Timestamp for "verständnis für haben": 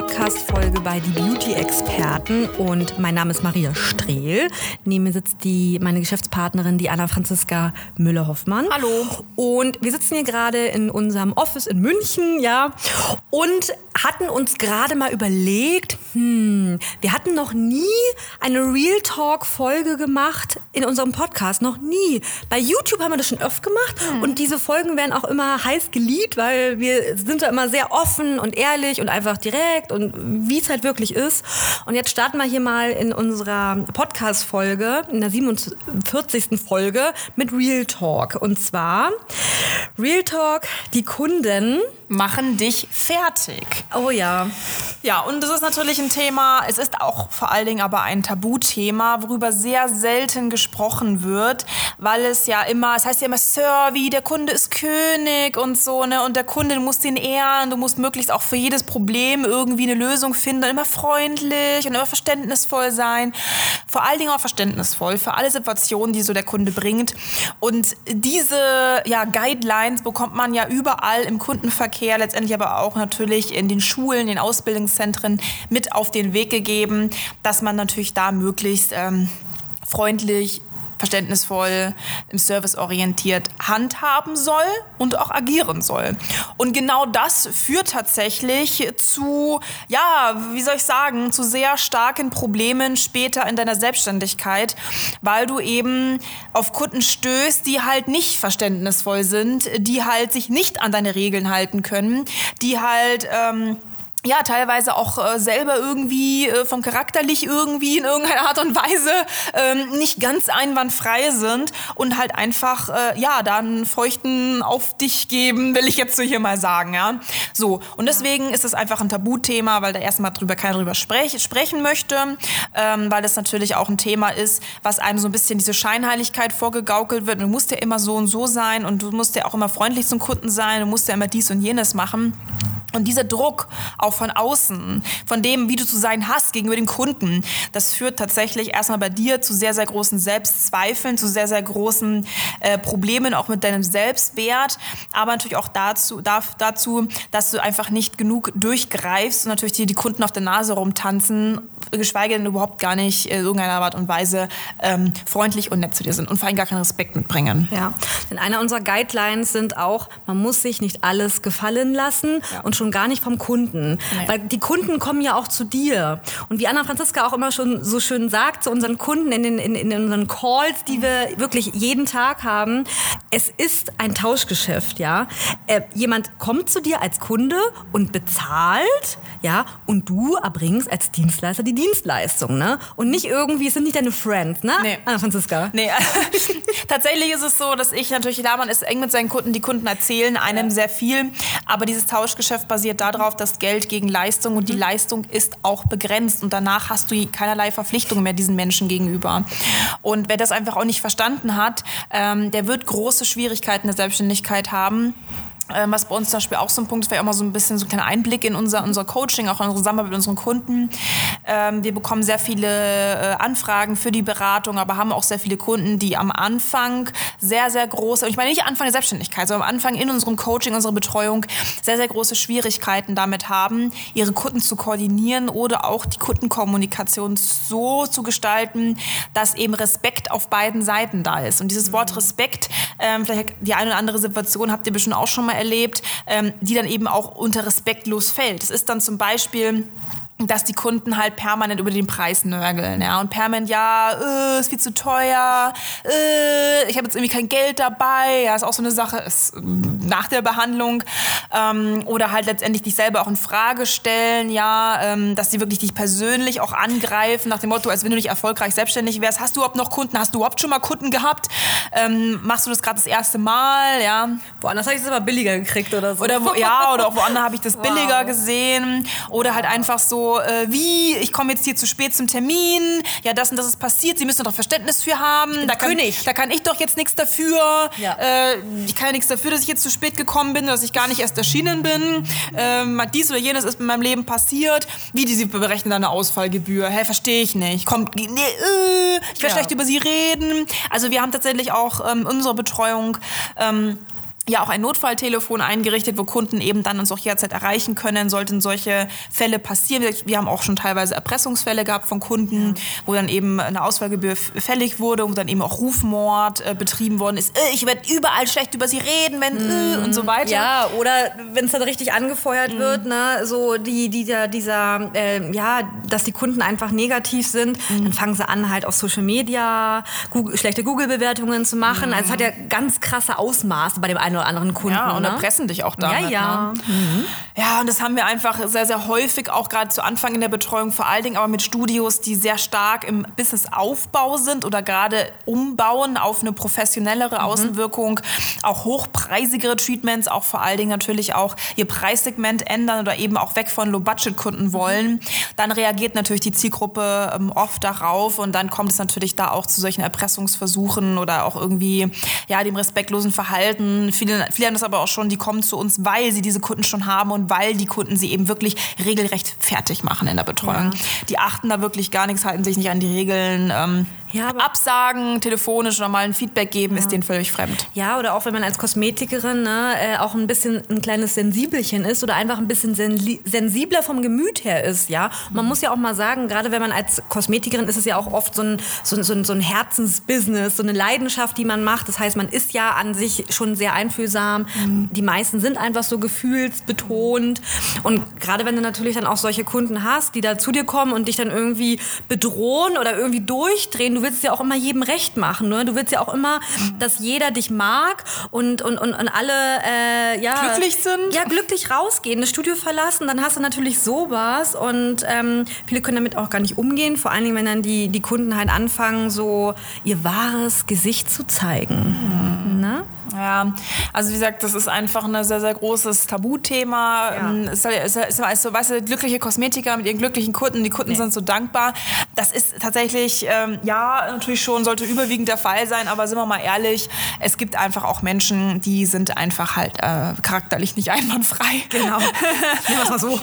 274.54-275.66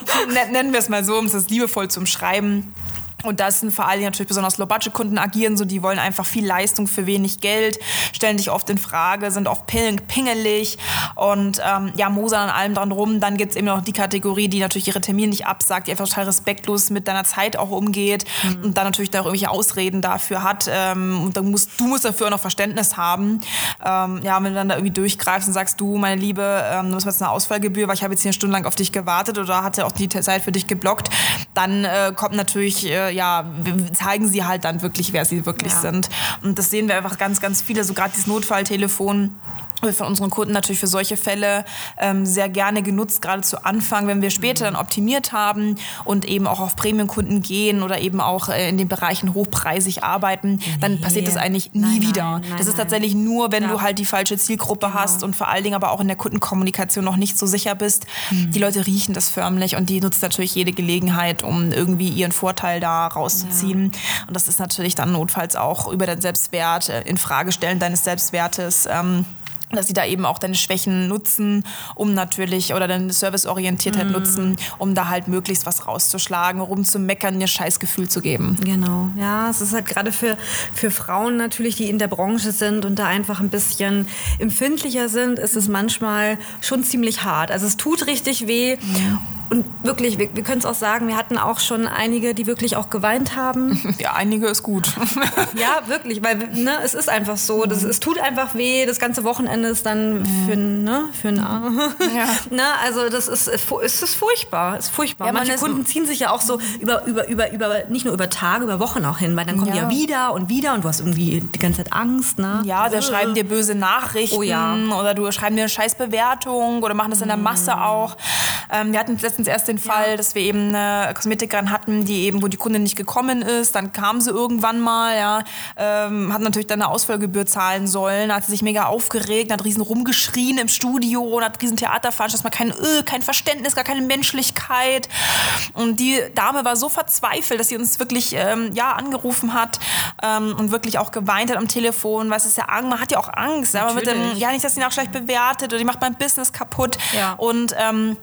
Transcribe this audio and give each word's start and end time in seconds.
Nennen 0.51 0.71
wir 0.73 0.79
es 0.79 0.89
mal 0.89 1.03
so, 1.05 1.17
um 1.17 1.25
es 1.27 1.49
liebevoll 1.49 1.89
zu 1.89 1.99
umschreiben. 1.99 2.73
Und 3.23 3.39
das 3.39 3.61
sind 3.61 3.71
vor 3.71 3.87
allem 3.87 4.03
natürlich 4.03 4.27
besonders 4.27 4.57
Low-Budget-Kunden 4.59 5.17
agieren 5.17 5.57
so, 5.57 5.65
die 5.65 5.81
wollen 5.81 5.97
einfach 5.97 6.25
viel 6.25 6.45
Leistung 6.45 6.87
für 6.87 7.07
wenig 7.07 7.39
Geld, 7.39 7.79
stellen 8.13 8.37
sich 8.37 8.51
oft 8.51 8.69
in 8.69 8.77
Frage, 8.77 9.31
sind 9.31 9.47
oft 9.47 9.65
pingelig 9.65 10.77
und 11.15 11.59
ähm, 11.65 11.91
ja, 11.95 12.09
mosern 12.09 12.49
an 12.49 12.49
allem 12.49 12.73
dran 12.75 12.91
rum. 12.91 13.19
Dann 13.19 13.37
gibt 13.37 13.51
es 13.51 13.57
eben 13.57 13.65
noch 13.65 13.81
die 13.81 13.93
Kategorie, 13.93 14.47
die 14.49 14.59
natürlich 14.59 14.87
ihre 14.87 15.01
Termine 15.01 15.29
nicht 15.29 15.47
absagt, 15.47 15.87
die 15.87 15.91
einfach 15.91 16.07
total 16.07 16.25
respektlos 16.25 16.91
mit 16.91 17.07
deiner 17.07 17.23
Zeit 17.23 17.57
auch 17.57 17.71
umgeht 17.71 18.25
mhm. 18.43 18.65
und 18.65 18.77
dann 18.77 18.85
natürlich 18.85 19.09
da 19.09 19.21
auch 19.21 19.25
irgendwelche 19.25 19.49
Ausreden 19.49 20.01
dafür 20.01 20.43
hat. 20.43 20.69
Ähm, 20.69 21.23
und 21.23 21.37
dann 21.37 21.49
musst, 21.49 21.79
du 21.79 21.85
musst 21.85 22.05
dafür 22.05 22.27
auch 22.27 22.31
noch 22.31 22.39
Verständnis 22.39 22.97
haben. 22.97 23.41
Ähm, 23.83 24.21
ja, 24.21 24.35
wenn 24.43 24.51
du 24.51 24.53
dann 24.53 24.69
da 24.69 24.75
irgendwie 24.75 24.93
durchgreifst 24.93 25.47
und 25.47 25.53
sagst, 25.53 25.81
du, 25.81 25.97
meine 25.97 26.21
Liebe, 26.21 26.63
ähm, 26.71 26.89
du 26.89 26.93
musst 26.93 27.07
jetzt 27.07 27.21
eine 27.21 27.31
Ausfallgebühr, 27.31 27.87
weil 27.87 27.95
ich 27.95 28.03
habe 28.03 28.13
jetzt 28.13 28.21
hier 28.21 28.29
eine 28.29 28.33
Stunde 28.33 28.53
lang 28.53 28.65
auf 28.65 28.75
dich 28.75 28.91
gewartet 28.91 29.39
oder 29.39 29.63
hatte 29.63 29.85
auch 29.87 29.91
die 29.91 30.07
Zeit 30.07 30.43
für 30.43 30.51
dich 30.51 30.67
geblockt, 30.67 31.09
dann 31.57 31.85
äh, 31.85 32.13
kommt 32.15 32.35
natürlich 32.35 32.85
äh, 32.85 33.11
ja, 33.11 33.45
zeigen 33.93 34.27
sie 34.27 34.43
halt 34.45 34.63
dann 34.63 34.83
wirklich, 34.83 35.11
wer 35.11 35.25
sie 35.25 35.45
wirklich 35.45 35.73
ja. 35.73 35.79
sind. 35.79 36.09
Und 36.43 36.59
das 36.59 36.69
sehen 36.69 36.87
wir 36.87 36.95
einfach 36.95 37.17
ganz, 37.17 37.41
ganz 37.41 37.63
viele, 37.63 37.83
so 37.83 37.95
gerade 37.95 38.11
dieses 38.11 38.27
Notfalltelefon 38.27 39.35
von 39.81 40.07
unseren 40.07 40.29
Kunden 40.29 40.53
natürlich 40.53 40.79
für 40.79 40.87
solche 40.87 41.17
Fälle 41.17 41.63
ähm, 41.97 42.25
sehr 42.25 42.49
gerne 42.49 42.81
genutzt, 42.81 43.21
gerade 43.21 43.41
zu 43.41 43.63
Anfang, 43.63 44.07
wenn 44.07 44.21
wir 44.21 44.31
später 44.31 44.65
dann 44.65 44.75
optimiert 44.75 45.31
haben 45.31 45.75
und 46.03 46.25
eben 46.25 46.47
auch 46.47 46.59
auf 46.59 46.75
Premium-Kunden 46.75 47.41
gehen 47.41 47.83
oder 47.83 47.99
eben 47.99 48.19
auch 48.19 48.49
äh, 48.49 48.69
in 48.69 48.77
den 48.77 48.87
Bereichen 48.87 49.33
hochpreisig 49.33 50.03
arbeiten, 50.03 50.59
dann 50.81 50.95
nee. 50.95 51.01
passiert 51.01 51.27
das 51.27 51.37
eigentlich 51.37 51.73
nie 51.73 51.81
nein, 51.81 52.01
wieder. 52.01 52.23
Nein, 52.23 52.41
nein, 52.41 52.57
das 52.57 52.67
ist 52.67 52.77
tatsächlich 52.77 53.13
nur, 53.13 53.51
wenn 53.51 53.63
ja. 53.63 53.69
du 53.69 53.81
halt 53.81 53.99
die 53.99 54.05
falsche 54.05 54.37
Zielgruppe 54.37 54.87
genau. 54.87 54.99
hast 54.99 55.23
und 55.23 55.35
vor 55.35 55.47
allen 55.47 55.63
Dingen 55.63 55.75
aber 55.75 55.91
auch 55.91 56.01
in 56.01 56.07
der 56.07 56.17
Kundenkommunikation 56.17 57.05
noch 57.05 57.17
nicht 57.17 57.37
so 57.37 57.45
sicher 57.45 57.75
bist. 57.75 58.07
Mhm. 58.31 58.51
Die 58.51 58.59
Leute 58.59 58.87
riechen 58.87 59.13
das 59.13 59.29
förmlich 59.29 59.75
und 59.75 59.89
die 59.89 60.01
nutzen 60.01 60.21
natürlich 60.23 60.55
jede 60.55 60.71
Gelegenheit, 60.71 61.43
um 61.43 61.71
irgendwie 61.71 62.09
ihren 62.09 62.31
Vorteil 62.31 62.79
da 62.79 63.07
rauszuziehen. 63.07 63.91
Ja. 63.93 64.27
Und 64.27 64.35
das 64.35 64.47
ist 64.47 64.59
natürlich 64.59 64.95
dann 64.95 65.11
notfalls 65.11 65.55
auch 65.55 65.91
über 65.91 66.05
den 66.07 66.21
Selbstwert, 66.21 66.89
äh, 66.89 67.01
in 67.01 67.17
Frage 67.17 67.51
stellen 67.51 67.79
deines 67.79 68.03
Selbstwertes. 68.03 68.87
Ähm, 68.89 69.25
dass 69.71 69.87
sie 69.87 69.93
da 69.93 70.05
eben 70.05 70.25
auch 70.25 70.39
deine 70.39 70.55
Schwächen 70.55 71.07
nutzen, 71.07 71.63
um 71.95 72.13
natürlich, 72.13 72.73
oder 72.73 72.87
deine 72.87 73.11
Serviceorientiertheit 73.11 74.07
mm. 74.07 74.11
nutzen, 74.11 74.57
um 74.77 74.95
da 74.95 75.09
halt 75.09 75.27
möglichst 75.27 75.65
was 75.65 75.87
rauszuschlagen, 75.87 76.61
rumzumeckern, 76.61 77.39
ihr 77.41 77.47
Scheißgefühl 77.47 78.07
zu 78.07 78.21
geben. 78.21 78.57
Genau, 78.63 79.09
ja, 79.17 79.49
es 79.49 79.59
ist 79.59 79.73
halt 79.73 79.85
gerade 79.85 80.11
für, 80.11 80.37
für 80.73 80.89
Frauen 80.89 81.35
natürlich, 81.35 81.75
die 81.75 81.89
in 81.89 81.99
der 81.99 82.07
Branche 82.07 82.51
sind 82.53 82.85
und 82.85 82.97
da 82.97 83.07
einfach 83.07 83.41
ein 83.41 83.49
bisschen 83.49 84.07
empfindlicher 84.39 85.09
sind, 85.09 85.37
ist 85.37 85.55
es 85.57 85.67
manchmal 85.67 86.37
schon 86.61 86.83
ziemlich 86.83 87.23
hart. 87.23 87.51
Also 87.51 87.67
es 87.67 87.75
tut 87.75 88.07
richtig 88.07 88.47
weh. 88.47 88.77
Ja. 88.95 89.19
Und 89.49 89.65
wirklich, 89.83 90.17
wir, 90.17 90.33
wir 90.35 90.43
können 90.43 90.59
es 90.59 90.65
auch 90.65 90.73
sagen, 90.73 91.07
wir 91.07 91.15
hatten 91.15 91.37
auch 91.37 91.59
schon 91.59 91.87
einige, 91.87 92.33
die 92.33 92.47
wirklich 92.47 92.75
auch 92.75 92.89
geweint 92.89 93.35
haben. 93.35 93.81
Ja, 93.99 94.13
einige 94.13 94.47
ist 94.47 94.61
gut. 94.61 94.93
ja, 95.55 95.87
wirklich, 95.87 96.23
weil 96.23 96.37
ne, 96.37 96.77
es 96.83 96.93
ist 96.93 97.09
einfach 97.09 97.37
so, 97.37 97.65
das, 97.65 97.83
es 97.83 97.99
tut 97.99 98.19
einfach 98.19 98.53
weh, 98.53 98.85
das 98.85 98.99
ganze 98.99 99.23
Wochenende 99.23 99.69
ist 99.69 99.85
dann 99.85 100.23
für, 100.45 100.55
ne, 100.55 101.05
für 101.19 101.29
ein 101.29 101.39
Arm. 101.39 101.79
Ja. 102.15 102.27
ne, 102.49 102.63
also 102.83 103.09
das 103.09 103.27
ist, 103.27 103.47
es 103.47 104.01
ist 104.01 104.15
furchtbar, 104.15 104.77
ist 104.77 104.89
furchtbar. 104.89 105.27
Ja, 105.27 105.33
Manche 105.33 105.55
Kunden 105.55 105.85
ziehen 105.85 106.05
sich 106.05 106.19
ja 106.19 106.31
auch 106.31 106.41
so 106.41 106.59
über, 106.79 107.05
über, 107.05 107.27
über, 107.27 107.51
über, 107.51 107.85
nicht 107.89 108.05
nur 108.05 108.13
über 108.13 108.29
Tage, 108.29 108.65
über 108.65 108.79
Wochen 108.79 109.03
auch 109.05 109.17
hin, 109.17 109.35
weil 109.35 109.45
dann 109.45 109.57
kommen 109.57 109.73
ja. 109.73 109.87
die 109.87 109.95
ja 109.95 110.07
wieder 110.07 110.33
und 110.33 110.49
wieder 110.49 110.73
und 110.73 110.83
du 110.83 110.89
hast 110.89 110.99
irgendwie 110.99 111.41
die 111.41 111.59
ganze 111.59 111.83
Zeit 111.83 111.93
Angst. 111.93 112.39
Ne? 112.39 112.61
Ja, 112.65 112.87
da 112.89 113.01
schreiben 113.01 113.33
dir 113.33 113.47
böse 113.47 113.75
Nachrichten 113.75 114.37
oh, 114.37 114.43
ja. 114.43 114.75
oder 114.99 115.13
du 115.13 115.31
schreiben 115.31 115.55
dir 115.55 115.63
eine 115.63 115.69
scheiß 115.69 115.95
Bewertung 115.95 116.83
oder 116.83 116.93
machen 116.93 117.11
das 117.11 117.21
in 117.21 117.27
der 117.27 117.37
Masse 117.37 117.71
mm. 117.75 117.79
auch. 117.79 118.17
Ähm, 118.71 118.91
wir 118.91 118.99
hatten 118.99 119.17
letztens 119.37 119.47
erst 119.47 119.67
den 119.67 119.77
Fall, 119.77 120.11
ja. 120.11 120.17
dass 120.17 120.35
wir 120.35 120.41
eben 120.41 120.75
eine 120.75 121.13
Kosmetikerin 121.13 121.71
hatten, 121.71 122.05
die 122.05 122.23
eben, 122.23 122.41
wo 122.41 122.47
die 122.47 122.57
Kundin 122.57 122.83
nicht 122.83 122.95
gekommen 122.95 123.41
ist, 123.41 123.75
dann 123.75 123.93
kam 123.93 124.19
sie 124.19 124.31
irgendwann 124.31 124.79
mal, 124.79 125.15
ja, 125.15 125.43
ähm, 125.77 126.33
hat 126.33 126.41
natürlich 126.41 126.67
dann 126.67 126.81
eine 126.81 126.91
Ausfallgebühr 126.91 127.45
zahlen 127.45 127.87
sollen, 127.87 128.33
hat 128.33 128.45
sie 128.45 128.51
sich 128.51 128.61
mega 128.61 128.85
aufgeregt, 128.85 129.51
hat 129.51 129.63
riesen 129.63 129.81
rumgeschrien 129.81 130.57
im 130.57 130.67
Studio 130.67 131.21
und 131.21 131.43
hat 131.43 131.61
riesen 131.61 131.77
Theater 131.77 132.11
veranstaltet, 132.11 132.43
mal 132.43 132.49
kein, 132.49 132.71
öh, 132.71 133.03
kein 133.03 133.21
Verständnis, 133.21 133.75
gar 133.75 133.83
keine 133.83 134.01
Menschlichkeit. 134.01 135.07
Und 135.73 135.99
die 135.99 136.19
Dame 136.33 136.65
war 136.65 136.75
so 136.75 136.89
verzweifelt, 136.89 137.59
dass 137.59 137.69
sie 137.69 137.77
uns 137.77 137.99
wirklich 137.99 138.33
ähm, 138.33 138.71
ja, 138.73 138.93
angerufen 138.93 139.53
hat 139.53 139.79
ähm, 140.23 140.55
und 140.57 140.71
wirklich 140.71 140.97
auch 140.97 141.11
geweint 141.11 141.51
hat 141.51 141.57
am 141.57 141.67
Telefon, 141.67 142.31
es 142.31 142.45
ist 142.45 142.57
ja 142.57 142.65
Angst, 142.65 142.89
man 142.89 143.01
hat 143.01 143.11
ja 143.11 143.17
auch 143.17 143.29
Angst, 143.33 143.75
aber 143.75 143.93
mit 143.93 144.05
dem, 144.05 144.35
ja 144.37 144.51
nicht, 144.51 144.63
dass 144.63 144.75
sie 144.75 144.79
ihn 144.79 144.85
auch 144.85 144.91
schlecht 144.91 145.11
bewertet 145.11 145.69
oder 145.69 145.77
die 145.77 145.85
macht 145.85 146.01
mein 146.01 146.15
Business 146.15 146.53
kaputt. 146.53 146.97
Ja. 147.13 147.33
Und 147.33 147.75
ähm, 147.77 148.17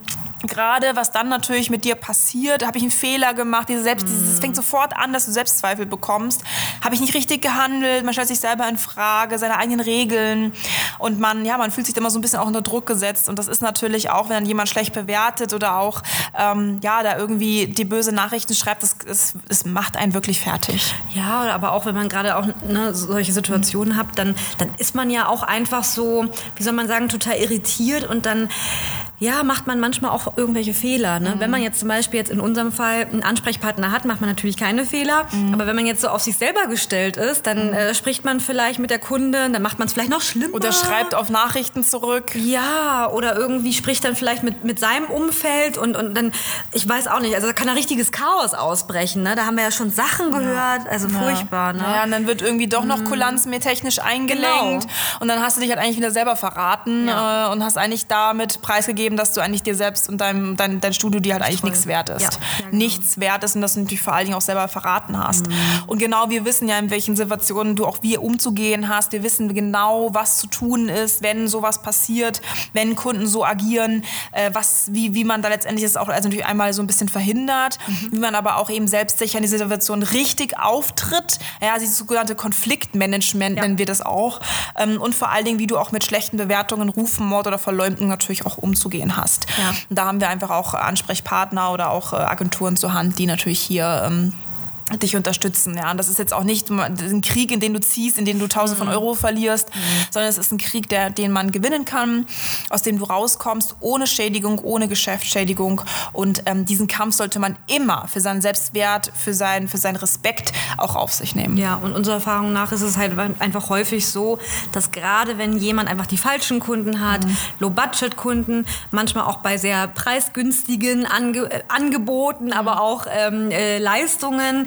gerade 0.47 0.95
was 0.95 1.13
dann 1.13 1.29
natürlich 1.29 1.71
mit 1.71 1.85
dir 1.85 1.95
passiert, 1.95 2.67
habe 2.67 2.79
ich 2.79 2.83
einen 2.83 2.93
Fehler 2.93 3.35
gemacht, 3.35 3.69
diese 3.69 3.83
Selbst, 3.83 4.07
es 4.09 4.41
fängt 4.41 4.57
sofort 4.57 4.97
an, 4.97 5.13
dass 5.13 5.27
du 5.27 5.33
Selbstzweifel 5.33 5.87
bekommst, 5.87 6.43
habe 6.83 6.95
ich 6.95 7.01
nicht 7.01 7.15
richtig 7.15 7.43
gehandelt, 7.43 8.05
man 8.05 8.13
stellt 8.15 8.29
sich 8.29 8.41
selber 8.41 8.69
in 8.69 8.79
Frage, 8.79 9.39
seine 9.39 9.57
eigenen 9.57 9.81
Regeln 9.81 10.53
und 10.99 11.21
man, 11.21 11.45
ja, 11.45 11.59
man 11.59 11.71
fühlt 11.71 11.87
sich 11.87 11.97
immer 11.97 12.11
so 12.11 12.19
ein 12.19 12.23
bisschen 12.23 12.41
auch 12.41 12.47
unter 12.47 12.63
Druck 12.63 12.87
gesetzt 12.87 13.29
und 13.29 13.39
das 13.39 13.49
ist 13.49 13.63
natürlich 13.63 14.11
auch, 14.11 14.29
wenn 14.29 14.37
dann 14.37 14.47
jemand 14.47 14.69
schlecht 14.69 14.95
bewertet 14.95 15.53
oder 15.53 15.79
auch, 15.79 16.03
ähm, 16.39 16.81
ja, 16.83 17.03
da 17.03 17.17
irgendwie 17.17 17.67
die 17.67 17.85
böse 17.85 18.13
Nachrichten 18.13 18.55
schreibt, 18.55 18.83
das, 18.83 18.97
das, 18.99 19.35
das 19.49 19.65
macht 19.65 19.97
einen 19.97 20.15
wirklich 20.15 20.41
fertig. 20.41 20.95
Ja, 21.15 21.53
aber 21.53 21.73
auch 21.73 21.87
wenn 21.87 21.95
man 21.95 22.09
gerade 22.09 22.37
auch 22.37 22.47
ne, 22.67 22.95
solche 22.95 23.33
Situationen 23.33 23.95
mhm. 23.95 23.99
hat, 23.99 24.07
dann, 24.17 24.35
dann 24.59 24.71
ist 24.79 24.95
man 24.95 25.11
ja 25.11 25.29
auch 25.29 25.43
einfach 25.43 25.85
so, 25.85 26.27
wie 26.57 26.63
soll 26.63 26.73
man 26.73 26.89
sagen, 26.89 27.09
total 27.09 27.37
irritiert 27.37 28.09
und 28.09 28.27
dann 28.27 28.49
ja, 29.19 29.45
macht 29.45 29.67
man 29.67 29.79
manchmal 29.79 30.11
auch 30.11 30.37
irgendwelche 30.37 30.75
Fehler. 30.75 31.21
Ne? 31.21 31.35
Mhm. 31.37 31.41
Wenn 31.41 31.51
man 31.51 31.63
jetzt 31.63 31.79
zum 31.79 31.89
Beispiel 31.89 32.19
jetzt 32.19 32.31
in 32.31 32.41
unserem 32.41 32.73
Fall 32.73 33.07
einen 33.07 33.23
Ansprechpartner 33.23 33.93
hat, 33.93 34.05
macht 34.05 34.21
man 34.21 34.29
natürlich 34.29 34.57
keine 34.57 34.85
Fehler. 34.85 35.27
Mhm. 35.31 35.55
Aber 35.55 35.67
wenn 35.67 35.77
man 35.77 35.87
jetzt 35.87 36.01
so 36.01 36.09
auf 36.09 36.21
sich 36.21 36.37
selber 36.37 36.67
gestellt 36.67 37.17
ist, 37.17 37.47
dann 37.47 37.69
mhm. 37.69 37.75
äh, 37.75 37.95
spricht 37.95 38.25
man 38.25 38.41
vielleicht 38.41 38.81
mit 38.81 38.91
der 38.91 38.99
Kundin, 38.99 39.53
dann 39.53 39.63
macht 39.63 39.79
man 39.79 39.87
es 39.87 39.95
vielleicht 39.95 40.11
noch 40.11 40.21
schlimmer. 40.21 40.55
Oder 40.55 40.73
schreibt 40.73 41.15
auf 41.15 41.31
Nachrichten 41.31 41.85
zurück. 41.85 42.33
Ja, 42.35 43.09
oder 43.11 43.37
irgendwie 43.37 43.73
spricht 43.73 44.05
dann 44.05 44.17
vielleicht 44.17 44.43
mit, 44.43 44.65
mit 44.65 44.81
seinem 44.81 45.07
Umfeld 45.07 45.79
und, 45.79 45.97
und 45.97 46.15
dann, 46.15 46.33
ich 46.73 46.89
weiß 46.89 47.07
auch 47.07 47.21
nicht, 47.21 47.35
also 47.35 47.47
da 47.47 47.53
kann 47.53 47.69
ein 47.69 47.77
richtiges 47.77 48.11
Chaos 48.11 48.53
ausbrechen. 48.53 49.23
Ne? 49.23 49.37
Da 49.37 49.47
haben 49.47 49.57
wir 49.57 49.65
ja 49.65 49.71
schon 49.71 49.91
Sachen 49.91 50.33
gehört, 50.33 50.89
also 50.89 51.09
ja. 51.09 51.19
furchtbar. 51.19 51.73
Ne? 51.73 51.83
Ja, 51.83 52.05
und 52.05 52.11
dann 52.11 52.27
wird 52.27 52.43
irgendwie 52.43 52.67
doch 52.67 52.85
noch 52.85 52.99
mhm. 52.99 53.05
Kulanz 53.05 53.47
mehr 53.47 53.61
technisch 53.61 54.01
eingelenkt 54.01 54.83
genau. 54.83 55.21
und 55.21 55.29
dann 55.29 55.41
hast 55.41 55.57
du 55.57 55.61
dich 55.61 55.71
halt 55.71 55.79
eigentlich 55.79 55.97
wieder 55.97 56.11
selber 56.11 56.37
verraten 56.37 57.07
ja. 57.07 57.49
äh, 57.49 57.53
und 57.53 57.63
hast 57.63 57.79
eigentlich 57.79 58.07
damit 58.07 58.61
preisgegeben, 58.61 59.04
zugeben, 59.05 59.17
dass 59.17 59.33
du 59.33 59.41
eigentlich 59.43 59.63
dir 59.63 59.75
selbst 59.75 60.09
und 60.09 60.19
deinem, 60.21 60.57
dein, 60.57 60.81
dein 60.81 60.95
Studio 60.95 61.21
dir 61.21 61.35
halt 61.35 61.43
eigentlich 61.43 61.61
Toll. 61.61 61.71
nichts 61.71 61.87
wert 61.87 62.09
ist. 62.09 62.23
Ja. 62.23 62.31
Ja, 62.31 62.65
genau. 62.65 62.77
Nichts 62.77 63.21
wert 63.21 63.45
ist 63.45 63.55
und 63.55 63.61
dass 63.61 63.75
du 63.75 63.81
natürlich 63.81 64.01
vor 64.01 64.15
allen 64.15 64.27
Dingen 64.27 64.37
auch 64.37 64.41
selber 64.41 64.67
verraten 64.69 65.19
hast. 65.19 65.47
Mhm. 65.47 65.55
Und 65.87 65.99
genau, 65.99 66.31
wir 66.31 66.45
wissen 66.45 66.69
ja, 66.69 66.79
in 66.79 66.91
welchen 66.91 67.17
Situationen 67.17 67.77
du 67.77 67.85
auch 67.85 67.99
wie 68.03 68.17
umzugehen 68.17 68.89
hast. 68.89 69.13
Wir 69.13 69.23
wissen 69.23 69.53
genau, 69.55 70.11
was 70.13 70.39
zu 70.39 70.47
tun 70.47 70.89
ist, 70.89 71.23
wenn 71.23 71.49
sowas 71.49 71.83
passiert, 71.83 72.41
wenn 72.73 72.97
Kunden 72.97 73.27
so 73.27 73.45
agieren, 73.45 74.05
äh, 74.33 74.51
was, 74.55 74.87
wie, 74.91 75.15
wie 75.15 75.25
man 75.25 75.43
da 75.43 75.49
letztendlich 75.49 75.85
ist 75.85 75.99
auch 75.99 76.09
also 76.09 76.29
natürlich 76.29 76.47
einmal 76.47 76.73
so 76.73 76.83
ein 76.83 76.87
bisschen 76.87 77.09
verhindert, 77.09 77.79
mhm. 77.87 78.13
wie 78.13 78.19
man 78.19 78.35
aber 78.35 78.57
auch 78.57 78.71
eben 78.71 78.89
selbstsicher 78.89 79.39
in 79.39 79.43
dieser 79.43 79.59
Situation 79.59 80.03
richtig 80.03 80.59
auftritt. 80.59 81.39
Ja, 81.61 81.79
dieses 81.79 81.99
sogenannte 81.99 82.35
Konfliktmanagement 82.35 83.57
ja. 83.57 83.63
nennen 83.63 83.79
wir 83.79 83.87
das 83.87 84.01
auch. 84.01 84.41
Ähm, 84.79 85.01
und 85.01 85.15
vor 85.15 85.31
allen 85.31 85.45
Dingen, 85.45 85.59
wie 85.59 85.67
du 85.67 85.77
auch 85.77 85.93
mit 85.93 86.05
schlechten 86.05 86.39
Bewertungen, 86.39 86.89
Rufen, 86.89 87.27
Mord 87.27 87.47
oder 87.47 87.59
Verleumdung 87.59 88.09
natürlich 88.09 88.47
auch 88.47 88.57
umzugehen 88.57 88.94
vorzugehen 88.95 89.17
hast. 89.17 89.47
Ja. 89.59 89.75
Da 89.91 90.07
haben 90.07 90.21
wir 90.21 90.29
einfach 90.29 90.51
auch 90.51 90.75
Ansprechpartner 90.75 91.73
oder 91.73 91.91
auch 91.91 92.13
äh, 92.13 92.17
Agenturen 92.17 92.77
zur 92.77 92.93
Hand, 92.93 93.19
die 93.19 93.27
natürlich 93.27 93.61
hier 93.61 94.05
ähm, 94.07 94.33
dich 95.03 95.17
unterstützen. 95.17 95.77
Ja, 95.77 95.91
und 95.91 95.97
das 95.97 96.09
ist 96.09 96.19
jetzt 96.19 96.33
auch 96.33 96.45
nicht 96.45 96.71
ein 96.71 97.21
Krieg, 97.23 97.51
in 97.51 97.61
den 97.61 97.73
du 97.73 97.81
ziehst, 97.81 98.19
in 98.19 98.25
den 98.25 98.39
du 98.39 98.49
Tausende 98.49 98.79
von 98.79 98.89
mhm. 98.89 98.95
Euro 98.95 99.15
verlierst, 99.15 99.75
mhm. 99.75 99.81
sondern 100.11 100.29
es 100.29 100.39
ist 100.39 100.53
ein 100.53 100.59
Krieg, 100.59 100.89
der, 100.89 101.11
den 101.11 101.33
man 101.33 101.53
gewinnen 101.53 101.85
kann, 101.85 102.27
aus 102.71 102.83
dem 102.83 102.99
du 102.99 103.05
rauskommst, 103.05 103.77
ohne 103.81 104.07
Schädigung, 104.07 104.59
ohne 104.59 104.89
Geschäftsschädigung. 104.89 105.83
Und 106.13 106.43
ähm, 106.47 106.65
diesen 106.65 106.87
Kampf 106.87 107.17
sollte 107.17 107.39
man 107.39 107.57
immer 107.67 108.07
für 108.09 108.21
seinen 108.21 108.43
Selbstwert, 108.43 109.11
für, 109.15 109.33
sein, 109.33 109.69
für 109.69 109.79
seinen 109.79 109.97
Respekt 109.97 110.53
auch 110.77 110.97
auf 110.97 111.13
sich 111.13 111.35
nehmen. 111.35 111.57
Ja, 111.57 111.77
und 111.77 111.93
unserer 111.93 112.17
Erfahrung 112.17 112.53
nach 112.53 112.73
ist 112.73 112.83
es 112.83 112.97
halt 112.97 113.13
einfach 113.39 113.71
häufig 113.71 114.07
so, 114.07 114.39
dass 114.73 114.91
gerade 114.91 115.39
wenn 115.39 115.59
jemand 115.59 115.89
einfach 115.89 116.07
die 116.07 116.19
falschen 116.19 116.61
Kunden 116.61 117.01
hat, 117.01 117.25
mhm. 117.25 117.37
Low-Budget-Kunden, 117.61 118.67
manchmal 118.91 119.25
auch 119.25 119.39
bei 119.39 119.57
sehr 119.57 119.89
preisgünstigen 119.89 121.07
Ange 121.07 121.49
Angeboten, 121.69 122.53
aber 122.53 122.81
auch 122.81 123.07
ähm, 123.11 123.51
äh, 123.51 123.79
Leistungen, 123.79 124.67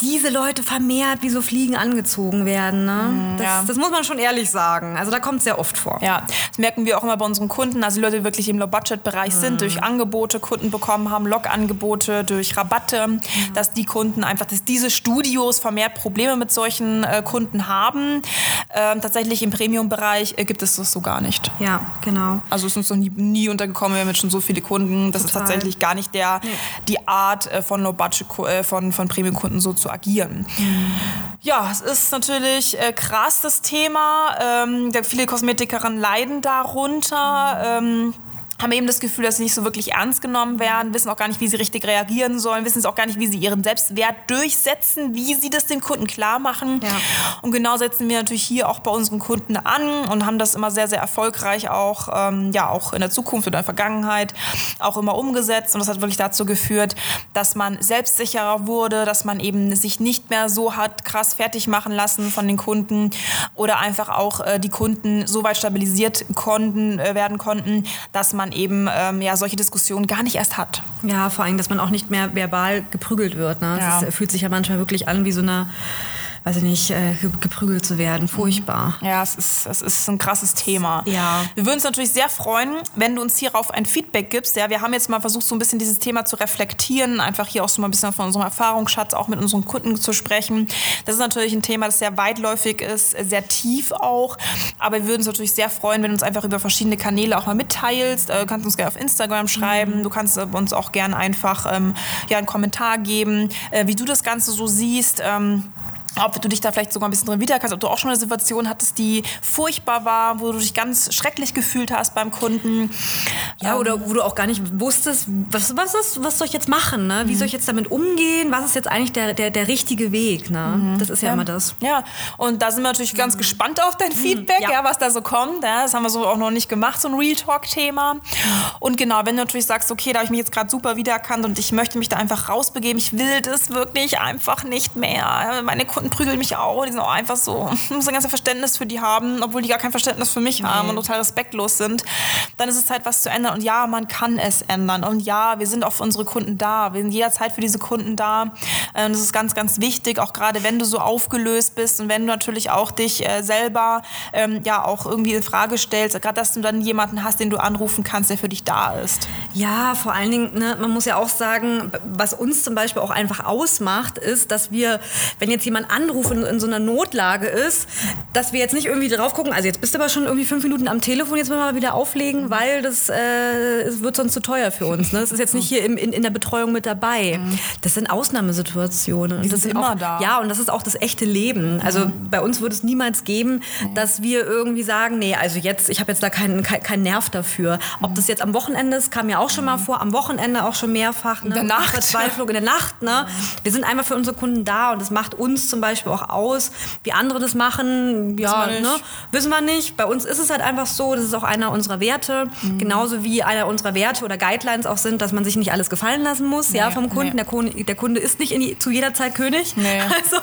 diese 0.00 0.30
Leute 0.30 0.62
vermehrt 0.62 1.22
wie 1.22 1.30
so 1.30 1.42
Fliegen 1.42 1.76
angezogen 1.76 2.46
werden. 2.46 2.84
Ne? 2.84 2.92
Mm, 2.92 3.36
das, 3.36 3.46
ja. 3.46 3.64
das, 3.66 3.76
muss 3.76 3.90
man 3.90 4.04
schon 4.04 4.18
ehrlich 4.18 4.50
sagen. 4.50 4.96
Also 4.96 5.10
da 5.10 5.20
kommt 5.20 5.38
es 5.38 5.44
sehr 5.44 5.58
oft 5.58 5.76
vor. 5.76 5.98
Ja, 6.02 6.22
das 6.48 6.58
merken 6.58 6.84
wir 6.84 6.98
auch 6.98 7.02
immer 7.02 7.16
bei 7.16 7.24
unseren 7.24 7.48
Kunden. 7.48 7.84
Also 7.84 7.96
die 7.96 8.02
Leute, 8.02 8.18
die 8.18 8.24
wirklich 8.24 8.48
im 8.48 8.58
Low-Budget-Bereich 8.58 9.34
mm. 9.34 9.40
sind, 9.40 9.60
durch 9.60 9.82
Angebote 9.82 10.40
Kunden 10.40 10.70
bekommen 10.70 11.10
haben, 11.10 11.26
Log-Angebote, 11.26 12.24
durch 12.24 12.56
Rabatte, 12.56 13.08
mm. 13.08 13.20
dass 13.54 13.72
die 13.72 13.84
Kunden 13.84 14.24
einfach, 14.24 14.46
dass 14.46 14.64
diese 14.64 14.90
Studios 14.90 15.58
vermehrt 15.58 15.94
Probleme 15.94 16.36
mit 16.36 16.50
solchen 16.50 17.04
äh, 17.04 17.22
Kunden 17.24 17.68
haben. 17.68 18.22
Ähm, 18.74 19.00
tatsächlich 19.00 19.42
im 19.42 19.50
Premium-Bereich 19.50 20.34
äh, 20.38 20.44
gibt 20.44 20.62
es 20.62 20.76
das 20.76 20.92
so 20.92 21.00
gar 21.00 21.20
nicht. 21.20 21.50
Ja, 21.58 21.80
genau. 22.02 22.40
Also 22.48 22.66
es 22.66 22.72
ist 22.72 22.76
uns 22.76 22.90
noch 22.90 22.96
nie, 22.96 23.10
nie 23.10 23.48
untergekommen, 23.48 23.96
wir 23.96 24.00
haben 24.00 24.08
jetzt 24.08 24.20
schon 24.20 24.30
so 24.30 24.40
viele 24.40 24.60
Kunden. 24.60 25.12
Das 25.12 25.22
Total. 25.22 25.42
ist 25.42 25.48
tatsächlich 25.48 25.78
gar 25.78 25.94
nicht 25.94 26.14
der, 26.14 26.40
nee. 26.42 26.50
die 26.88 27.06
Art 27.06 27.50
äh, 27.52 27.62
von 27.62 27.82
Low-Budget, 27.82 28.26
äh, 28.38 28.62
von, 28.62 28.92
von 28.92 29.08
Premium-Kunden 29.08 29.60
so 29.60 29.72
zu 29.72 29.89
agieren. 29.90 30.46
Ja, 31.40 31.70
es 31.70 31.80
ist 31.80 32.12
natürlich 32.12 32.78
äh, 32.78 32.92
krass, 32.92 33.40
das 33.40 33.62
Thema. 33.62 34.36
Ähm, 34.40 34.92
viele 35.02 35.26
Kosmetikerinnen 35.26 35.98
leiden 35.98 36.42
darunter. 36.42 37.60
Ähm, 37.64 38.14
haben 38.60 38.72
eben 38.72 38.86
das 38.86 39.00
Gefühl, 39.00 39.24
dass 39.24 39.38
sie 39.38 39.44
nicht 39.44 39.54
so 39.54 39.64
wirklich 39.64 39.92
ernst 39.92 40.20
genommen 40.22 40.58
werden, 40.58 40.92
wissen 40.94 41.08
auch 41.08 41.16
gar 41.16 41.28
nicht, 41.28 41.40
wie 41.40 41.48
sie 41.48 41.56
richtig 41.56 41.86
reagieren 41.86 42.38
sollen, 42.38 42.64
wissen 42.64 42.84
auch 42.86 42.94
gar 42.94 43.06
nicht, 43.06 43.18
wie 43.18 43.26
sie 43.26 43.38
ihren 43.38 43.64
Selbstwert 43.64 44.16
durchsetzen, 44.28 45.14
wie 45.14 45.34
sie 45.34 45.50
das 45.50 45.66
den 45.66 45.80
Kunden 45.80 46.06
klar 46.06 46.38
machen. 46.38 46.80
Ja. 46.82 46.90
Und 47.42 47.52
genau 47.52 47.76
setzen 47.76 48.08
wir 48.08 48.18
natürlich 48.18 48.42
hier 48.42 48.68
auch 48.68 48.80
bei 48.80 48.90
unseren 48.90 49.18
Kunden 49.18 49.56
an 49.56 50.04
und 50.10 50.26
haben 50.26 50.38
das 50.38 50.54
immer 50.54 50.70
sehr, 50.70 50.88
sehr 50.88 50.98
erfolgreich 50.98 51.70
auch, 51.70 52.08
ähm, 52.12 52.52
ja, 52.52 52.68
auch 52.68 52.92
in 52.92 53.00
der 53.00 53.10
Zukunft 53.10 53.46
oder 53.46 53.58
in 53.58 53.64
der 53.64 53.64
Vergangenheit 53.64 54.34
auch 54.78 54.96
immer 54.96 55.16
umgesetzt. 55.16 55.74
Und 55.74 55.80
das 55.80 55.88
hat 55.88 56.00
wirklich 56.00 56.16
dazu 56.16 56.44
geführt, 56.44 56.94
dass 57.32 57.54
man 57.54 57.80
selbstsicherer 57.80 58.66
wurde, 58.66 59.04
dass 59.04 59.24
man 59.24 59.40
eben 59.40 59.74
sich 59.74 60.00
nicht 60.00 60.30
mehr 60.30 60.48
so 60.48 60.76
hat 60.76 61.04
krass 61.04 61.34
fertig 61.34 61.66
machen 61.68 61.92
lassen 61.92 62.30
von 62.30 62.46
den 62.46 62.56
Kunden 62.56 63.10
oder 63.54 63.78
einfach 63.78 64.08
auch 64.08 64.40
äh, 64.40 64.58
die 64.58 64.68
Kunden 64.68 65.26
so 65.26 65.42
weit 65.44 65.56
stabilisiert 65.56 66.24
konnten, 66.34 66.98
äh, 66.98 67.14
werden 67.14 67.38
konnten, 67.38 67.84
dass 68.12 68.32
man 68.32 68.49
man 68.50 68.52
eben 68.52 68.88
ähm, 68.92 69.22
ja, 69.22 69.36
solche 69.36 69.56
Diskussionen 69.56 70.06
gar 70.06 70.22
nicht 70.22 70.36
erst 70.36 70.58
hat. 70.58 70.82
Ja, 71.02 71.30
vor 71.30 71.44
allem, 71.44 71.56
dass 71.56 71.70
man 71.70 71.80
auch 71.80 71.90
nicht 71.90 72.10
mehr 72.10 72.34
verbal 72.34 72.84
geprügelt 72.90 73.36
wird. 73.36 73.60
Ne? 73.60 73.78
Ja. 73.80 74.00
Das 74.00 74.14
fühlt 74.14 74.30
sich 74.30 74.42
ja 74.42 74.48
manchmal 74.48 74.78
wirklich 74.78 75.08
an 75.08 75.24
wie 75.24 75.32
so 75.32 75.42
eine 75.42 75.68
weiß 76.44 76.56
ich 76.56 76.62
nicht, 76.62 76.90
äh, 76.90 77.14
geprügelt 77.40 77.84
zu 77.84 77.98
werden. 77.98 78.26
Furchtbar. 78.26 78.96
Ja, 79.02 79.22
es 79.22 79.34
ist, 79.34 79.66
es 79.66 79.82
ist 79.82 80.08
ein 80.08 80.16
krasses 80.16 80.54
Thema. 80.54 81.02
Ja. 81.06 81.44
Wir 81.54 81.66
würden 81.66 81.76
uns 81.76 81.84
natürlich 81.84 82.12
sehr 82.12 82.30
freuen, 82.30 82.76
wenn 82.94 83.14
du 83.14 83.22
uns 83.22 83.38
hierauf 83.38 83.70
ein 83.70 83.84
Feedback 83.84 84.30
gibst. 84.30 84.56
Ja, 84.56 84.70
wir 84.70 84.80
haben 84.80 84.94
jetzt 84.94 85.10
mal 85.10 85.20
versucht, 85.20 85.46
so 85.46 85.54
ein 85.54 85.58
bisschen 85.58 85.78
dieses 85.78 85.98
Thema 85.98 86.24
zu 86.24 86.36
reflektieren, 86.36 87.20
einfach 87.20 87.46
hier 87.46 87.62
auch 87.62 87.68
so 87.68 87.82
mal 87.82 87.88
ein 87.88 87.90
bisschen 87.90 88.12
von 88.12 88.26
unserem 88.26 88.44
Erfahrungsschatz 88.44 89.12
auch 89.12 89.28
mit 89.28 89.38
unseren 89.38 89.66
Kunden 89.66 89.96
zu 89.96 90.12
sprechen. 90.12 90.66
Das 91.04 91.14
ist 91.14 91.20
natürlich 91.20 91.52
ein 91.52 91.62
Thema, 91.62 91.86
das 91.86 91.98
sehr 91.98 92.16
weitläufig 92.16 92.80
ist, 92.80 93.10
sehr 93.10 93.46
tief 93.46 93.92
auch. 93.92 94.38
Aber 94.78 94.96
wir 94.96 95.06
würden 95.06 95.18
uns 95.18 95.26
natürlich 95.26 95.52
sehr 95.52 95.68
freuen, 95.68 96.02
wenn 96.02 96.10
du 96.10 96.14
uns 96.14 96.22
einfach 96.22 96.44
über 96.44 96.58
verschiedene 96.58 96.96
Kanäle 96.96 97.36
auch 97.36 97.46
mal 97.46 97.54
mitteilst. 97.54 98.30
Äh, 98.30 98.40
du 98.40 98.46
kannst 98.46 98.64
uns 98.64 98.78
gerne 98.78 98.88
auf 98.88 99.00
Instagram 99.00 99.46
schreiben. 99.46 99.98
Mhm. 99.98 100.02
Du 100.04 100.10
kannst 100.10 100.38
uns 100.38 100.72
auch 100.72 100.92
gerne 100.92 101.16
einfach 101.16 101.66
ähm, 101.70 101.94
ja, 102.28 102.38
einen 102.38 102.46
Kommentar 102.46 102.96
geben, 102.98 103.50
äh, 103.72 103.86
wie 103.86 103.94
du 103.94 104.06
das 104.06 104.22
Ganze 104.22 104.52
so 104.52 104.66
siehst. 104.66 105.20
Ähm, 105.22 105.64
ob 106.16 106.40
du 106.40 106.48
dich 106.48 106.60
da 106.60 106.72
vielleicht 106.72 106.92
sogar 106.92 107.08
ein 107.08 107.10
bisschen 107.10 107.26
drin 107.26 107.40
wiedererkennst, 107.40 107.72
ob 107.72 107.80
du 107.80 107.88
auch 107.88 107.98
schon 107.98 108.10
eine 108.10 108.18
Situation 108.18 108.68
hattest, 108.68 108.98
die 108.98 109.22
furchtbar 109.42 110.04
war, 110.04 110.40
wo 110.40 110.52
du 110.52 110.58
dich 110.58 110.74
ganz 110.74 111.14
schrecklich 111.14 111.54
gefühlt 111.54 111.92
hast 111.92 112.14
beim 112.14 112.30
Kunden. 112.30 112.90
Ja, 113.62 113.76
oder 113.76 114.08
wo 114.08 114.14
du 114.14 114.22
auch 114.22 114.34
gar 114.34 114.46
nicht 114.46 114.80
wusstest, 114.80 115.26
was, 115.50 115.76
was, 115.76 115.94
ist, 115.94 116.24
was 116.24 116.38
soll 116.38 116.46
ich 116.46 116.54
jetzt 116.54 116.68
machen? 116.68 117.06
Ne? 117.06 117.24
Wie 117.26 117.34
soll 117.34 117.46
ich 117.46 117.52
jetzt 117.52 117.68
damit 117.68 117.90
umgehen? 117.90 118.50
Was 118.50 118.64
ist 118.64 118.74
jetzt 118.74 118.88
eigentlich 118.88 119.12
der, 119.12 119.34
der, 119.34 119.50
der 119.50 119.68
richtige 119.68 120.12
Weg? 120.12 120.50
Ne? 120.50 120.96
Das 120.98 121.10
ist 121.10 121.22
ja, 121.22 121.34
immer 121.34 121.44
das. 121.44 121.74
Ja, 121.80 122.02
und 122.38 122.62
da 122.62 122.70
sind 122.70 122.82
wir 122.82 122.88
natürlich 122.88 123.14
ganz 123.14 123.36
gespannt 123.36 123.82
auf 123.82 123.98
dein 123.98 124.12
Feedback, 124.12 124.62
ja. 124.62 124.72
ja. 124.72 124.84
was 124.84 124.96
da 124.96 125.10
so 125.10 125.20
kommt. 125.20 125.62
Ja, 125.62 125.82
das 125.82 125.92
haben 125.92 126.02
wir 126.02 126.08
so 126.08 126.26
auch 126.26 126.38
noch 126.38 126.50
nicht 126.50 126.70
gemacht, 126.70 127.02
so 127.02 127.08
ein 127.08 127.14
Real 127.14 127.36
Talk-Thema. 127.36 128.16
Und 128.78 128.96
genau, 128.96 129.18
wenn 129.26 129.36
du 129.36 129.42
natürlich 129.42 129.66
sagst, 129.66 129.90
okay, 129.92 130.14
da 130.14 130.20
habe 130.20 130.24
ich 130.24 130.30
mich 130.30 130.38
jetzt 130.38 130.52
gerade 130.52 130.70
super 130.70 130.96
wiedererkannt 130.96 131.44
und 131.44 131.58
ich 131.58 131.70
möchte 131.72 131.98
mich 131.98 132.08
da 132.08 132.16
einfach 132.16 132.48
rausbegeben, 132.48 132.96
ich 132.96 133.12
will 133.12 133.42
das 133.42 133.68
wirklich 133.68 134.20
einfach 134.20 134.64
nicht 134.64 134.96
mehr. 134.96 135.60
Meine 135.64 135.84
Kunden 135.84 136.08
prügeln 136.08 136.38
mich 136.38 136.56
auch, 136.56 136.86
die 136.86 136.92
sind 136.92 137.00
auch 137.00 137.10
einfach 137.10 137.36
so, 137.36 137.68
ich 137.74 137.90
muss 137.90 138.08
ein 138.08 138.14
ganzes 138.14 138.30
Verständnis 138.30 138.78
für 138.78 138.86
die 138.86 139.00
haben, 139.00 139.42
obwohl 139.42 139.60
die 139.60 139.68
gar 139.68 139.78
kein 139.78 139.90
Verständnis 139.90 140.30
für 140.30 140.40
mich 140.40 140.62
haben 140.62 140.88
und 140.88 140.96
total 140.96 141.18
respektlos 141.18 141.76
sind. 141.76 142.04
Dann 142.56 142.70
ist 142.70 142.76
es 142.76 142.86
Zeit, 142.86 143.04
was 143.04 143.20
zu 143.20 143.28
ändern. 143.28 143.49
Und 143.50 143.62
ja, 143.62 143.86
man 143.86 144.08
kann 144.08 144.38
es 144.38 144.62
ändern. 144.62 145.04
Und 145.04 145.20
ja, 145.20 145.58
wir 145.58 145.66
sind 145.66 145.84
auch 145.84 145.92
für 145.92 146.02
unsere 146.02 146.24
Kunden 146.24 146.58
da. 146.58 146.94
Wir 146.94 147.02
sind 147.02 147.10
jederzeit 147.12 147.52
für 147.52 147.60
diese 147.60 147.78
Kunden 147.78 148.16
da. 148.16 148.52
Äh, 148.94 149.06
Und 149.06 149.12
das 149.12 149.20
ist 149.20 149.32
ganz, 149.32 149.54
ganz 149.54 149.80
wichtig, 149.80 150.18
auch 150.18 150.32
gerade 150.32 150.62
wenn 150.62 150.78
du 150.78 150.84
so 150.84 150.98
aufgelöst 150.98 151.74
bist 151.74 152.00
und 152.00 152.08
wenn 152.08 152.22
du 152.22 152.28
natürlich 152.28 152.70
auch 152.70 152.90
dich 152.90 153.26
äh, 153.28 153.42
selber 153.42 154.02
ähm, 154.32 154.60
ja 154.64 154.84
auch 154.84 155.06
irgendwie 155.06 155.34
in 155.34 155.42
Frage 155.42 155.78
stellst, 155.78 156.20
gerade 156.20 156.34
dass 156.34 156.54
du 156.54 156.60
dann 156.60 156.80
jemanden 156.80 157.24
hast, 157.24 157.40
den 157.40 157.50
du 157.50 157.56
anrufen 157.58 158.04
kannst, 158.04 158.30
der 158.30 158.38
für 158.38 158.48
dich 158.48 158.64
da 158.64 158.92
ist. 158.92 159.28
Ja, 159.52 159.94
vor 159.94 160.12
allen 160.12 160.30
Dingen, 160.30 160.54
ne, 160.54 160.76
man 160.80 160.90
muss 160.90 161.04
ja 161.04 161.16
auch 161.16 161.28
sagen, 161.28 161.92
was 162.04 162.34
uns 162.34 162.62
zum 162.62 162.74
Beispiel 162.74 163.02
auch 163.02 163.10
einfach 163.10 163.44
ausmacht, 163.44 164.18
ist, 164.18 164.50
dass 164.50 164.70
wir, 164.70 165.00
wenn 165.38 165.50
jetzt 165.50 165.64
jemand 165.64 165.90
anruft 165.90 166.30
und 166.30 166.44
in 166.44 166.60
so 166.60 166.66
einer 166.66 166.78
Notlage 166.78 167.46
ist, 167.46 167.88
dass 168.32 168.52
wir 168.52 168.60
jetzt 168.60 168.74
nicht 168.74 168.86
irgendwie 168.86 169.08
drauf 169.08 169.34
gucken, 169.34 169.52
also 169.52 169.66
jetzt 169.66 169.80
bist 169.80 169.94
du 169.94 169.98
aber 169.98 170.08
schon 170.08 170.24
irgendwie 170.24 170.44
fünf 170.44 170.62
Minuten 170.62 170.88
am 170.88 171.00
Telefon, 171.00 171.36
jetzt 171.36 171.48
müssen 171.48 171.60
wir 171.60 171.66
mal 171.66 171.74
wieder 171.74 171.94
auflegen, 171.94 172.50
weil 172.50 172.82
das 172.82 173.08
äh, 173.08 173.14
es 173.86 174.02
wird 174.02 174.16
sonst 174.16 174.32
zu 174.32 174.40
teuer 174.40 174.70
für 174.70 174.86
uns. 174.86 175.12
Ne? 175.12 175.20
Das 175.20 175.32
ist 175.32 175.38
jetzt 175.38 175.54
nicht 175.54 175.68
hier 175.68 175.84
im, 175.84 175.96
in, 175.96 176.12
in 176.12 176.22
der 176.22 176.30
Betreuung 176.30 176.72
mit 176.72 176.86
dabei. 176.86 177.40
Das 177.82 177.94
sind 177.94 178.08
Ausnahmesituationen. 178.10 179.42
Die 179.42 179.48
das 179.48 179.62
sind 179.62 179.72
immer 179.72 179.92
auch, 179.92 179.98
da. 179.98 180.20
Ja, 180.20 180.38
und 180.40 180.48
das 180.48 180.58
ist 180.58 180.70
auch 180.70 180.82
das 180.82 180.94
echte 181.00 181.24
Leben. 181.24 181.80
Also 181.84 182.10
bei 182.30 182.40
uns 182.40 182.60
würde 182.60 182.74
es 182.74 182.82
niemals 182.82 183.24
geben, 183.24 183.62
dass 183.94 184.22
wir 184.22 184.46
irgendwie 184.46 184.82
sagen, 184.82 185.18
nee, 185.18 185.34
also 185.34 185.58
jetzt, 185.58 185.88
ich 185.90 186.00
habe 186.00 186.12
jetzt 186.12 186.22
da 186.22 186.30
keinen 186.30 186.62
kein, 186.62 186.82
keinen 186.82 187.02
Nerv 187.02 187.30
dafür. 187.30 187.78
Ob 188.00 188.14
das 188.14 188.28
jetzt 188.28 188.42
am 188.42 188.54
Wochenende 188.54 188.96
ist, 188.96 189.10
kam 189.10 189.28
ja 189.28 189.38
auch 189.38 189.50
schon 189.50 189.64
mal 189.64 189.78
vor, 189.78 190.00
am 190.00 190.12
Wochenende 190.12 190.64
auch 190.64 190.74
schon 190.74 190.92
mehrfach. 190.92 191.42
Ne? 191.42 191.48
In 191.48 191.54
der 191.54 191.62
Nacht. 191.64 191.90
Verzweiflung 191.90 192.48
in 192.48 192.54
der 192.54 192.62
Nacht. 192.62 193.02
Ne? 193.02 193.26
Wir 193.62 193.72
sind 193.72 193.84
einfach 193.84 194.04
für 194.04 194.16
unsere 194.16 194.36
Kunden 194.36 194.64
da 194.64 194.92
und 194.92 195.00
das 195.00 195.10
macht 195.10 195.34
uns 195.34 195.68
zum 195.68 195.80
Beispiel 195.80 196.12
auch 196.12 196.28
aus. 196.28 196.70
Wie 197.04 197.12
andere 197.12 197.38
das 197.38 197.54
machen, 197.54 198.38
ja, 198.38 198.66
wir 198.66 198.72
nicht. 198.72 198.82
ne? 198.82 198.90
wissen 199.32 199.50
wir 199.50 199.60
nicht. 199.60 199.96
Bei 199.96 200.04
uns 200.04 200.24
ist 200.24 200.38
es 200.38 200.50
halt 200.50 200.60
einfach 200.60 200.86
so, 200.86 201.14
das 201.14 201.24
ist 201.24 201.34
auch 201.34 201.42
einer 201.42 201.70
unserer 201.70 202.00
Werte. 202.00 202.44
Genauso 202.78 203.24
wie 203.24 203.29
einer 203.42 203.66
unserer 203.66 203.94
Werte 203.94 204.24
oder 204.24 204.36
Guidelines 204.36 204.86
auch 204.86 204.96
sind, 204.98 205.22
dass 205.22 205.32
man 205.32 205.44
sich 205.44 205.56
nicht 205.56 205.72
alles 205.72 205.88
gefallen 205.90 206.22
lassen 206.22 206.46
muss 206.46 206.72
ja, 206.72 206.90
vom 206.90 207.08
Kunden. 207.08 207.30
nee. 207.30 207.36
Der, 207.36 207.44
Kunde 207.44 207.84
der 207.84 207.94
Kunde 207.94 208.20
ist 208.20 208.38
nicht 208.40 208.52
die, 208.52 208.78
zu 208.78 208.90
jeder 208.90 209.14
Zeit 209.14 209.34
König. 209.34 209.74
Nee. 209.76 210.00
Also, 210.22 210.36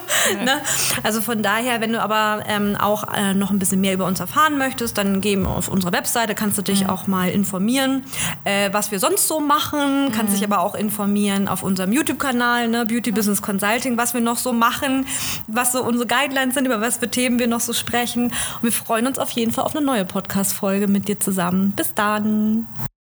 ne? 0.44 0.62
also 1.04 1.22
von 1.22 1.44
daher, 1.44 1.82
wenn 1.82 1.94
du 1.94 2.02
aber 2.02 2.44
ähm, 2.48 2.76
auch 2.80 3.14
äh, 3.14 3.34
noch 3.34 3.52
ein 3.52 3.60
bisschen 3.60 3.80
mehr 3.82 3.94
über 3.94 4.06
uns 4.06 4.20
erfahren 4.20 4.58
möchtest, 4.58 4.98
dann 4.98 5.22
geh 5.22 5.38
auf 5.46 5.68
unsere 5.68 5.94
Webseite, 5.94 6.34
kannst 6.36 6.58
du 6.58 6.62
dich 6.62 6.84
Mhm. 6.84 6.90
auch 6.90 7.08
mal 7.08 7.30
informieren, 7.30 8.04
äh, 8.44 8.70
was 8.74 8.92
wir 8.92 9.00
sonst 9.00 9.28
so 9.28 9.40
machen. 9.40 10.12
Kannst 10.16 10.34
Mhm. 10.34 10.36
dich 10.38 10.44
aber 10.44 10.60
auch 10.62 10.76
informieren 10.76 11.48
auf 11.48 11.64
unserem 11.64 11.92
YouTube-Kanal, 11.92 12.68
ne? 12.68 12.86
Beauty 12.86 13.12
Business 13.12 13.42
Consulting, 13.42 13.98
was 13.98 14.14
wir 14.14 14.22
noch 14.22 14.38
so 14.38 14.54
machen, 14.54 15.06
was 15.48 15.72
so 15.72 15.84
unsere 15.84 16.08
Guidelines 16.08 16.56
sind, 16.56 16.66
über 16.66 16.82
was 16.82 16.98
für 16.98 17.10
Themen 17.10 17.40
wir 17.40 17.48
noch 17.48 17.60
so 17.62 17.74
sprechen. 17.74 18.26
Und 18.26 18.64
wir 18.64 18.72
freuen 18.72 19.08
uns 19.08 19.20
auf 19.20 19.30
jeden 19.32 19.52
Fall 19.52 19.64
auf 19.66 19.76
eine 19.76 19.86
neue 19.86 20.06
Podcast-Folge 20.06 20.88
mit 20.88 21.08
dir 21.08 21.20
zusammen. 21.20 21.74
Bis 21.76 21.94
dann. 21.94 22.68